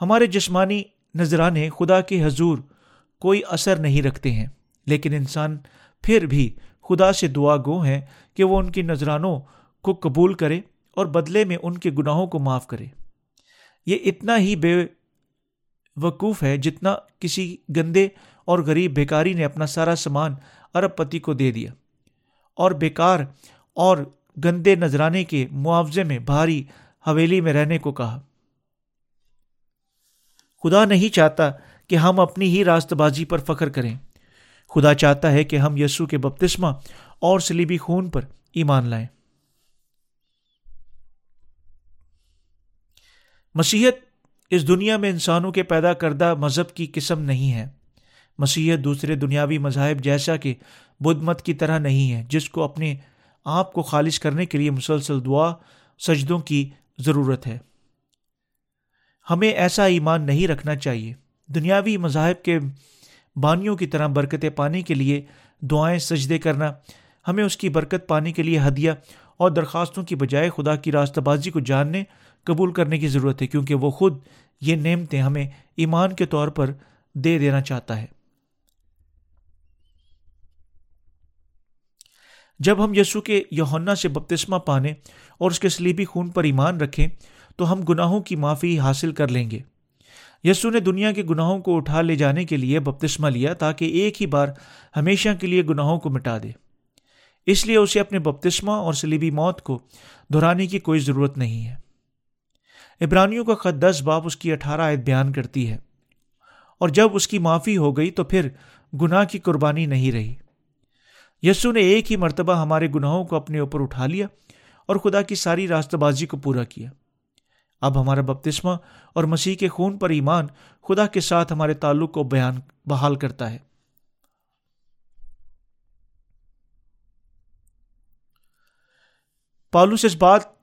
[0.00, 0.82] ہمارے جسمانی
[1.14, 2.58] نذرانے خدا کے حضور
[3.20, 4.46] کوئی اثر نہیں رکھتے ہیں،
[4.86, 5.58] لیکن انسان
[6.02, 6.54] پھر بھی
[6.88, 8.00] خدا سے دعا گو ہیں
[8.34, 9.40] کہ وہ ان کی نذرانوں
[9.84, 10.60] کو قبول کرے۔
[11.00, 12.84] اور بدلے میں ان کے گناہوں کو معاف کرے۔
[13.86, 14.86] یہ اتنا ہی بے
[15.96, 18.08] وقوف ہے جتنا کسی گندے
[18.44, 20.34] اور غریب بیکاری نے اپنا سارا سامان
[20.74, 21.70] ارب پتی کو دے دیا۔
[22.54, 23.20] اور بیکار
[23.74, 23.98] اور
[24.44, 26.64] گندے نذرانے کے معاوضے میں بھاری
[27.06, 28.20] حویلی میں رہنے کو کہا۔
[30.62, 31.50] خدا نہیں چاہتا
[31.86, 33.96] کہ ہم اپنی ہی راست بازی پر فخر کریں۔
[34.74, 36.68] خدا چاہتا ہے کہ ہم یسو کے بپتسمہ
[37.18, 38.20] اور سلیبی خون پر
[38.54, 39.06] ایمان لائیں۔
[43.54, 43.92] مسیحت
[44.50, 47.66] اس دنیا میں انسانوں کے پیدا کردہ مذہب کی قسم نہیں ہے۔
[48.38, 50.54] مسیحت دوسرے دنیاوی مذاہب جیسا کہ
[51.00, 52.94] بدھ مت کی طرح نہیں ہے، جس کو اپنے
[53.44, 55.54] آپ کو خالص کرنے کے لیے مسلسل دعا،
[55.98, 57.58] سجدوں کی ضرورت ہے۔
[59.30, 61.14] ہمیں ایسا ایمان نہیں رکھنا چاہیے۔
[61.46, 62.58] دنیاوی مذاہب کے
[63.36, 65.22] بانیوں کی طرح برکتیں پانے کے لیے
[65.60, 66.72] دعائیں، سجدے کرنا،
[67.28, 68.92] ہمیں اس کی برکت پانے کے لیے ہدیہ
[69.36, 72.04] اور درخواستوں کی بجائے خدا کی راستہ بازی کو جاننے
[72.44, 74.18] قبول کرنے کی ضرورت ہے، کیونکہ وہ خود
[74.60, 76.70] یہ نعمتیں ہمیں ایمان کے طور پر
[77.14, 78.06] دے دینا چاہتا ہے۔
[82.58, 84.92] جب ہم یسو کے یونا سے بپتسمہ پانے
[85.38, 87.08] اور اس کے سلیبی خون پر ایمان رکھیں،
[87.56, 89.58] تو ہم گناہوں کی معافی حاصل کر لیں گے۔
[90.44, 94.22] یسو نے دنیا کے گناہوں کو اٹھا لے جانے کے لیے بپتسمہ لیا تاکہ ایک
[94.22, 94.48] ہی بار
[94.96, 96.50] ہمیشہ کے لیے گناہوں کو مٹا دے۔
[97.46, 99.78] اس لیے اسے اپنے بپتسمہ اور سلیبی موت کو
[100.34, 101.89] دہرانے کی کوئی ضرورت نہیں ہے۔
[103.00, 105.76] ابرانیوں کا خط دس باپ اس کی اٹھارہ عائد بیان کرتی ہے۔
[106.78, 108.48] اور جب اس کی معافی ہو گئی تو پھر
[109.00, 110.34] گناہ کی قربانی نہیں رہی۔
[111.42, 114.26] یسو نے ایک ہی مرتبہ ہمارے گناہوں کو اپنے اوپر اٹھا لیا
[114.86, 116.90] اور خدا کی ساری راستہ بازی کو پورا کیا۔
[117.80, 118.70] اب ہمارا بپتسمہ
[119.14, 120.46] اور مسیح کے خون پر ایمان
[120.88, 123.58] خدا کے ساتھ ہمارے تعلق کو بیان بحال کرتا ہے۔
[129.72, 130.59] پالوس اس بات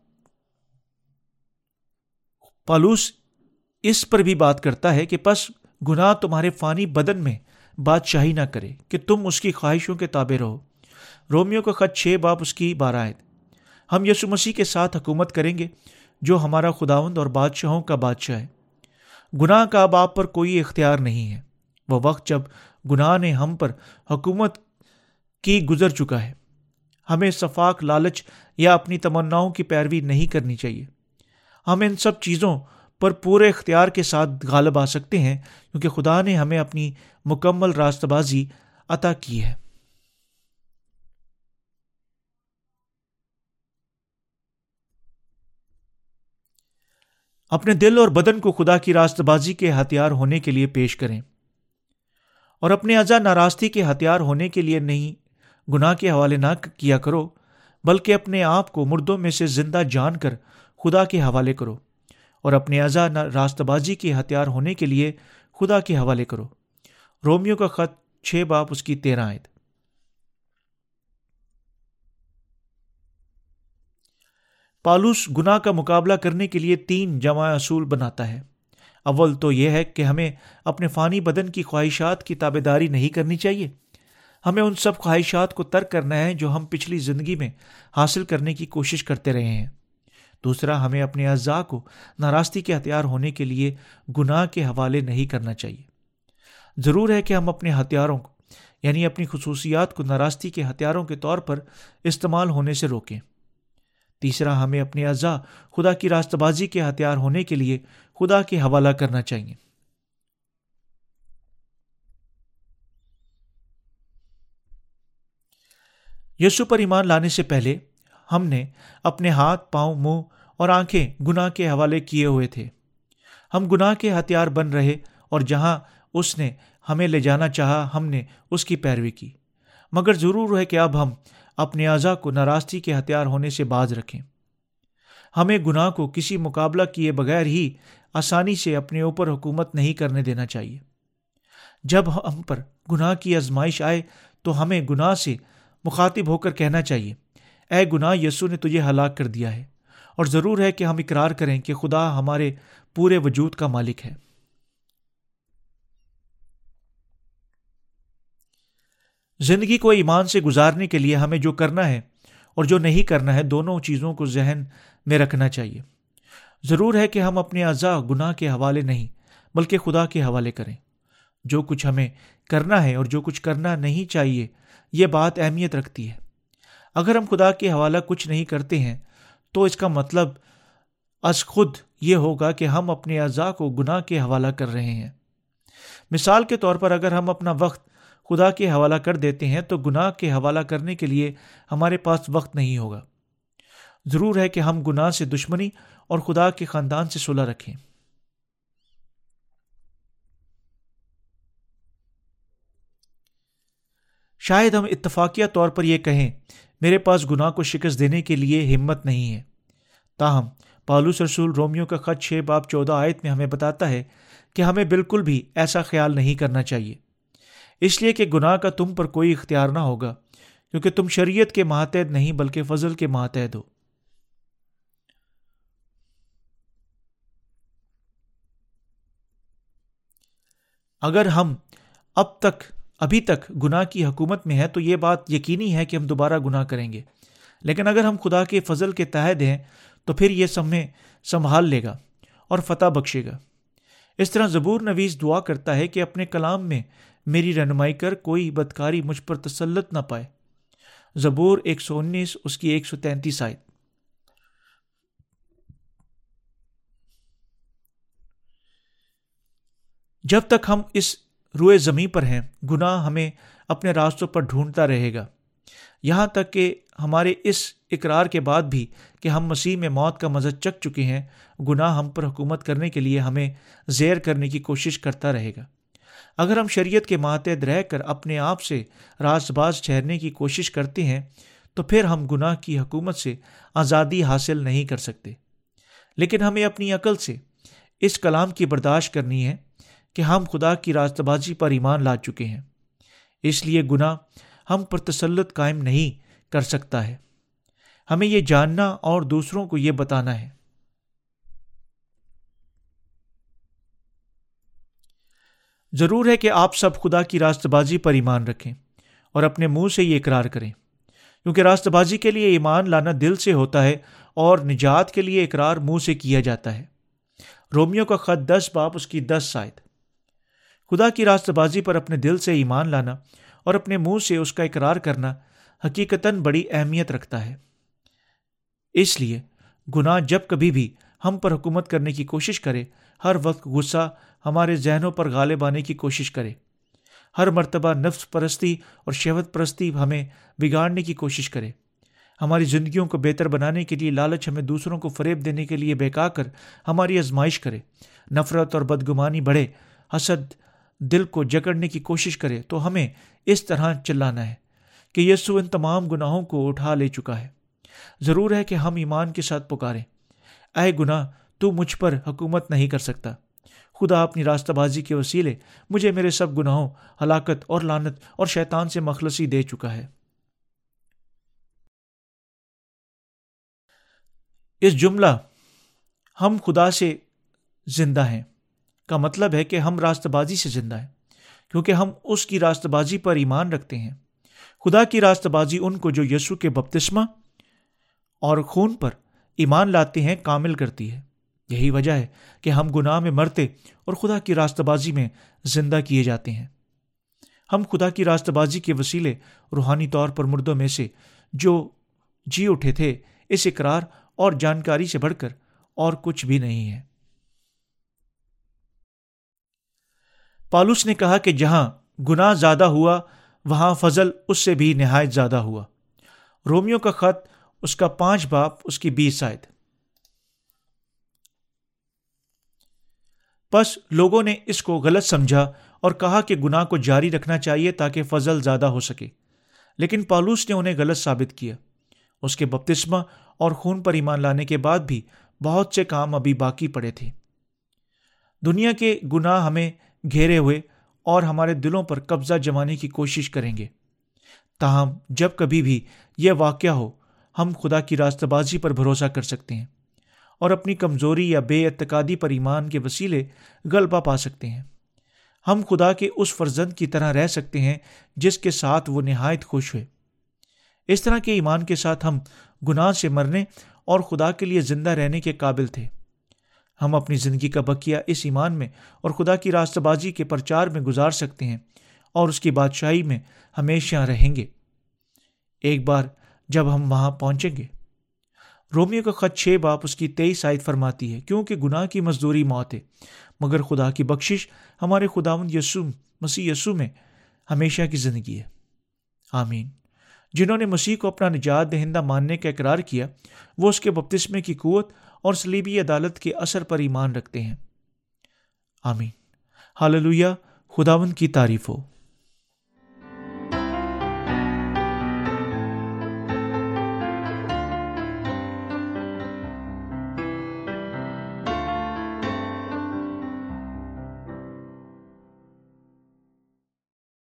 [2.68, 3.12] پالوس
[3.84, 5.52] اس پر بھی بات کرتا ہے کہ پس
[5.88, 7.36] گناہ تمہارے فانی بدن میں
[7.80, 10.60] بادشاہی نہ کرے کہ تم اس کی خواہشوں کے تابع رہو۔
[11.32, 13.10] رومیو کا خط چھ باپ اس کی بارہ
[13.92, 15.68] ہم یسو مسیح کے ساتھ حکومت کریں گے
[16.22, 18.48] جو ہمارا خداوند اور بادشاہوں کا بادشاہ ہے۔
[19.42, 21.42] گناہ کا اب آپ پر کوئی اختیار نہیں ہے۔
[21.90, 22.42] وہ وقت جب
[22.92, 23.72] گناہ نے ہم پر
[24.12, 24.58] حکومت
[25.44, 26.34] کی گزر چکا ہے۔
[27.10, 28.24] ہمیں صفاق لالچ
[28.58, 30.86] یا اپنی تمناؤں کی پیروی نہیں کرنی چاہیے۔
[31.68, 32.60] ہم ان سب چیزوں
[33.00, 35.38] پر پورے اختیار کے ساتھ غالب آ سکتے ہیں،
[35.72, 36.92] کیونکہ خدا نے ہمیں اپنی
[37.26, 38.46] مکمل راست بازی
[38.90, 39.54] عطا کی ہے۔
[47.50, 50.96] اپنے دل اور بدن کو خدا کی راست بازی کے ہتھیار ہونے کے لیے پیش
[50.96, 51.22] کریں۔
[52.60, 55.28] اور اپنے اعضا ناراستی کے ہتھیار ہونے کے لیے نہیں،
[55.72, 57.30] گناہ کے حوالے نہ کیا کرو،
[57.84, 60.34] بلکہ اپنے آپ کو مردوں میں سے زندہ جان کر
[60.84, 61.78] خدا کے حوالے کرو
[62.42, 65.12] اور اپنے اعضا راست بازی کے ہتھیار ہونے کے لیے
[65.60, 66.48] خدا کے حوالے کرو۔
[67.26, 69.40] رومیو کا خط چھ باپ اس کی تیرہ آئے
[74.84, 78.42] پالوس گناہ کا مقابلہ کرنے کے لیے تین جمع اصول بناتا ہے۔
[79.06, 80.32] اول تو یہ ہے کہ ہمیں
[80.66, 83.68] اپنے فانی بدن کی خواہشات کی تابے داری نہیں کرنی چاہیے۔
[84.46, 87.50] ہمیں ان سب خواہشات کو ترک کرنا ہے جو ہم پچھلی زندگی میں
[87.98, 89.68] حاصل کرنے کی کوشش کرتے رہے ہیں۔
[90.44, 91.88] دوسرا، ہمیں اپنے اعضاء کو
[92.20, 93.76] ناراستی کے ہتھیار ہونے کے لیے
[94.18, 95.84] گناہ کے حوالے نہیں کرنا چاہیے۔
[96.78, 98.30] ضرور ہے کہ ہم اپنے ہتھیاروں کو
[98.84, 101.60] یعنی اپنی خصوصیات کو ناراستی کے ہتھیاروں کے طور پر
[102.04, 103.20] استعمال ہونے سے روکیں۔
[104.22, 105.38] تیسرا، ہمیں اپنے اعضاء
[105.78, 107.80] خدا کی راست بازی کے ہتھیار ہونے کے لیے
[108.20, 109.54] خدا کے حوالہ کرنا چاہیے۔
[116.40, 117.78] یسو پر ایمان لانے سے پہلے
[118.32, 118.66] ہم نے
[119.04, 120.22] اپنے ہاتھ، پاؤں، منہ
[120.58, 122.68] اور آنکھیں گناہ کے حوالے کیے ہوئے تھے۔
[123.54, 124.96] ہم گناہ کے ہتھیار بن رہے
[125.30, 125.80] اور جہاں
[126.14, 126.52] اس نے
[126.90, 129.32] ہمیں لے جانا چاہا، ہم نے اس کی پیروی کی۔
[129.92, 131.14] مگر ضرور ہے کہ اب ہم
[131.58, 134.22] اپنے اعضا کو ناراستی کے ہتھیار ہونے سے باز رکھیں۔
[135.38, 137.74] ہمیں گناہ کو کسی مقابلہ کیے بغیر ہی
[138.14, 140.80] آسانی سے اپنے اوپر حکومت نہیں کرنے دینا چاہیے۔
[141.84, 142.60] جب ہم پر
[142.92, 144.02] گناہ کی آزمائش آئے
[144.42, 145.36] تو ہمیں گناہ سے
[145.84, 147.14] مخاطب ہو کر کہنا چاہیے۔
[147.70, 149.64] اے گناہ یسو نے تجھے ہلاک کر دیا ہے۔
[150.16, 152.52] اور ضرور ہے کہ ہم اقرار کریں کہ خدا ہمارے
[152.96, 154.14] پورے وجود کا مالک ہے۔
[159.40, 162.02] زندگی کو ایمان سے گزارنے کے لیے ہمیں جو کرنا ہے
[162.56, 164.64] اور جو نہیں کرنا ہے، دونوں چیزوں کو ذہن
[165.06, 165.82] میں رکھنا چاہیے۔
[166.64, 169.08] ضرور ہے کہ ہم اپنے اعضاء گناہ کے حوالے نہیں،
[169.56, 170.76] بلکہ خدا کے حوالے کریں۔
[171.44, 172.10] جو کچھ ہمیں
[172.50, 174.48] کرنا ہے اور جو کچھ کرنا نہیں چاہیے،
[174.94, 176.27] یہ بات اہمیت رکھتی ہے۔
[176.98, 178.98] اگر ہم خدا کے حوالہ کچھ نہیں کرتے ہیں،
[179.52, 180.28] تو اس کا مطلب
[181.24, 185.10] از خود یہ ہوگا کہ ہم اپنے اعضاء کو گناہ کے حوالہ کر رہے ہیں۔
[186.12, 187.90] مثال کے طور پر اگر ہم اپنا وقت
[188.30, 191.34] خدا کے حوالہ کر دیتے ہیں، تو گناہ کے حوالہ کرنے کے لیے
[191.72, 193.06] ہمارے پاس وقت نہیں ہوگا۔
[194.06, 195.70] ضرور ہے کہ ہم گناہ سے دشمنی
[196.08, 197.74] اور خدا کے خاندان سے صلح رکھیں۔
[204.40, 206.32] شاید ہم اتفاقیہ طور پر یہ کہیں
[206.82, 209.44] میرے پاس گناہ کو شکست دینے کے لیے ہمت نہیں ہے۔
[210.18, 210.50] تاہم،
[210.86, 214.04] پالوس رسول رومیو کا خط چھ باپ چودہ آیت میں ہمیں بتاتا ہے
[214.56, 216.96] کہ ہمیں بالکل بھی ایسا خیال نہیں کرنا چاہیے۔
[217.82, 220.16] اس لیے کہ گناہ کا تم پر کوئی اختیار نہ ہوگا،
[220.72, 223.62] کیونکہ تم شریعت کے ماتحد نہیں بلکہ فضل کے ماتحد ہو۔
[231.02, 231.56] اگر ہم
[232.16, 232.64] اب تک
[233.00, 236.40] ابھی تک گناہ کی حکومت میں ہے تو یہ بات یقینی ہے کہ ہم دوبارہ
[236.40, 237.02] گناہ کریں گے۔
[237.62, 239.58] لیکن اگر ہم خدا کے فضل کے تحت ہیں
[240.06, 240.88] تو پھر یہ سمیں
[241.24, 241.98] سنبھال لے گا
[242.48, 243.38] اور فتح بخشے گا۔
[244.18, 246.82] اس طرح زبور نویز دعا کرتا ہے کہ اپنے کلام میں
[247.26, 250.24] میری رہنمائی کر، کوئی بدکاری مجھ پر تسلط نہ پائے۔
[251.16, 253.56] زبور ایک سو انیس، اس کی ایک سو تینتیس آئے
[260.24, 261.16] جب تک ہم اس
[261.60, 263.32] روئے زمیں پر ہیں۔ گناہ ہمیں
[263.68, 265.26] اپنے راستوں پر ڈھونڈتا رہے گا۔
[266.04, 268.86] یہاں تک کہ ہمارے اس اقرار کے بعد بھی
[269.22, 271.22] کہ ہم مسیح میں موت کا مزہ چک چکے ہیں،
[271.60, 273.50] گناہ ہم پر حکومت کرنے کے لیے ہمیں
[273.88, 275.66] زیر کرنے کی کوشش کرتا رہے گا۔
[276.38, 278.84] اگر ہم شریعت کے ماتحد رہ کر اپنے آپ سے
[279.20, 281.22] راز باز ٹھہرنے کی کوشش کرتے ہیں،
[281.74, 283.36] تو پھر ہم گناہ کی حکومت سے
[283.76, 285.34] آزادی حاصل نہیں کر سکتے۔
[286.18, 287.36] لیکن ہمیں اپنی عقل سے
[288.02, 289.56] اس کلام کی برداشت کرنی ہے۔
[290.14, 292.62] کہ ہم خدا کی راست بازی پر ایمان لا چکے ہیں۔
[293.44, 294.16] اس لیے گناہ
[294.70, 297.16] ہم پر تسلط قائم نہیں کر سکتا ہے۔
[298.12, 300.50] ہمیں یہ جاننا اور دوسروں کو یہ بتانا ہے۔
[305.94, 308.74] ضرور ہے کہ آپ سب خدا کی راست بازی پر ایمان رکھیں
[309.32, 310.72] اور اپنے منہ سے یہ اقرار کریں۔
[311.44, 313.98] کیونکہ راست بازی کے لیے ایمان لانا دل سے ہوتا ہے
[314.34, 316.86] اور نجات کے لیے اقرار منہ سے کیا جاتا ہے۔
[317.76, 319.87] رومیو کا خط دس باپ اس کی دس سائد
[320.92, 323.16] خدا کی راست بازی پر اپنے دل سے ایمان لانا
[323.64, 325.34] اور اپنے منہ سے اس کا اقرار کرنا
[325.86, 327.56] حقیقتاً بڑی اہمیت رکھتا ہے۔
[328.94, 329.42] اس لیے
[329.96, 330.94] گناہ جب کبھی بھی
[331.26, 332.84] ہم پر حکومت کرنے کی کوشش کرے،
[333.24, 336.54] ہر وقت غصہ ہمارے ذہنوں پر غالب آنے کی کوشش کرے۔
[337.38, 340.26] ہر مرتبہ نفس پرستی اور شہوت پرستی ہمیں
[340.60, 341.72] بگاڑنے کی کوشش کرے۔
[342.42, 345.96] ہماری زندگیوں کو بہتر بنانے کے لیے لالچ ہمیں دوسروں کو فریب دینے کے لیے
[345.96, 346.44] بہکا کر
[346.88, 347.80] ہماری آزمائش کرے۔
[348.32, 349.68] نفرت اور بدگمانی بڑھے،
[350.16, 350.54] حسد
[351.00, 353.08] دل کو جکڑنے کی کوشش کرے تو ہمیں
[353.46, 354.56] اس طرح چلانا ہے
[355.14, 357.48] کہ یسو ان تمام گناہوں کو اٹھا لے چکا ہے۔
[358.22, 360.04] ضرور ہے کہ ہم ایمان کے ساتھ پکاریں۔
[360.76, 363.34] اے گناہ، تو مجھ پر حکومت نہیں کر سکتا۔
[364.00, 365.56] خدا اپنی راستہ بازی کے وسیلے
[365.90, 366.90] مجھے میرے سب گناہوں،
[367.22, 370.08] ہلاکت اور لانت اور شیطان سے مخلصی دے چکا ہے۔
[374.82, 375.38] اس جملہ
[376.42, 377.18] ہم خدا سے
[377.88, 378.44] زندہ ہیں۔
[379.08, 381.08] کا مطلب ہے کہ ہم راست بازی سے زندہ ہیں،
[381.72, 384.12] کیونکہ ہم اس کی راست بازی پر ایمان رکھتے ہیں۔
[384.86, 387.22] خدا کی راست بازی ان کو جو یسو کے بپتسمہ
[388.42, 389.10] اور خون پر
[389.58, 391.22] ایمان لاتے ہیں کامل کرتی ہے۔
[391.70, 392.28] یہی وجہ ہے
[392.62, 393.64] کہ ہم گناہ میں مرتے
[394.06, 395.30] اور خدا کی راست بازی میں
[395.64, 396.68] زندہ کیے جاتے ہیں۔
[397.74, 399.36] ہم خدا کی راست بازی کے وسیلے
[399.76, 401.08] روحانی طور پر مردوں میں سے
[401.54, 401.90] جو
[402.46, 403.18] جی اٹھے تھے،
[403.50, 404.02] اس اقرار
[404.36, 405.50] اور جانکاری سے بڑھ کر
[405.96, 407.02] اور کچھ بھی نہیں ہے۔
[410.70, 411.90] پالوس نے کہا کہ جہاں
[412.22, 413.20] گناہ زیادہ ہوا،
[413.66, 415.84] وہاں فضل اس سے بھی نہایت زیادہ ہوا۔
[416.70, 417.48] رومیو کا خط،
[417.82, 419.58] اس کا پانچ باپ، اس کی بیس آئے
[423.74, 427.92] بس لوگوں نے اس کو غلط سمجھا اور کہا کہ گناہ کو جاری رکھنا چاہیے
[427.92, 429.28] تاکہ فضل زیادہ ہو سکے۔
[429.98, 431.76] لیکن پالوس نے انہیں غلط ثابت کیا۔
[432.42, 433.18] اس کے بپتسمہ
[433.58, 435.22] اور خون پر ایمان لانے کے بعد بھی
[435.64, 437.30] بہت سے کام ابھی باقی پڑے تھے۔
[438.66, 439.92] دنیا کے گناہ ہمیں
[440.32, 440.82] گھیرے ہوئے
[441.24, 443.88] اور ہمارے دلوں پر قبضہ جمانے کی کوشش کریں گے۔
[444.80, 446.00] تاہم، جب کبھی بھی
[446.38, 447.12] یہ واقعہ ہو،
[447.58, 449.86] ہم خدا کی راستہ بازی پر بھروسہ کر سکتے ہیں
[450.60, 453.44] اور اپنی کمزوری یا بے اعتقادی پر ایمان کے وسیلے
[453.92, 454.84] غلبہ پا سکتے ہیں۔
[455.68, 457.96] ہم خدا کے اس فرزند کی طرح رہ سکتے ہیں
[458.36, 460.06] جس کے ساتھ وہ نہایت خوش ہوئے۔
[461.08, 462.40] اس طرح کے ایمان کے ساتھ ہم
[462.88, 463.64] گناہ سے مرنے
[464.06, 466.08] اور خدا کے لیے زندہ رہنے کے قابل تھے۔
[467.02, 468.88] ہم اپنی زندگی کا بکیا اس ایمان میں
[469.22, 471.78] اور خدا کی راستہ بازی کے پرچار میں گزار سکتے ہیں
[472.34, 473.40] اور اس کی بادشاہی میں
[473.78, 474.66] ہمیشہ رہیں گے۔
[475.82, 476.24] ایک بار
[476.70, 477.84] جب ہم وہاں پہنچیں گے،
[478.96, 482.64] رومیو کا خط چھ باپ اس کی تیئیس آیت فرماتی ہے، کیونکہ گناہ کی مزدوری
[482.64, 483.00] موت ہے،
[483.60, 484.68] مگر خدا کی بخشش
[485.02, 486.04] ہمارے خداون یسو
[486.42, 487.08] مسیح یسو میں
[487.72, 488.64] ہمیشہ کی زندگی ہے۔
[489.54, 489.90] آمین۔
[490.54, 493.28] جنہوں نے مسیح کو اپنا نجات دہندہ ماننے کا اقرار کیا،
[493.78, 497.76] وہ اس کے بپتسمے کی قوت اور سلیبی عدالت کے اثر پر ایمان رکھتے ہیں۔
[499.04, 499.30] آمین۔
[500.02, 500.48] حاللویہ
[500.90, 502.17] خداون کی تعریف ہو۔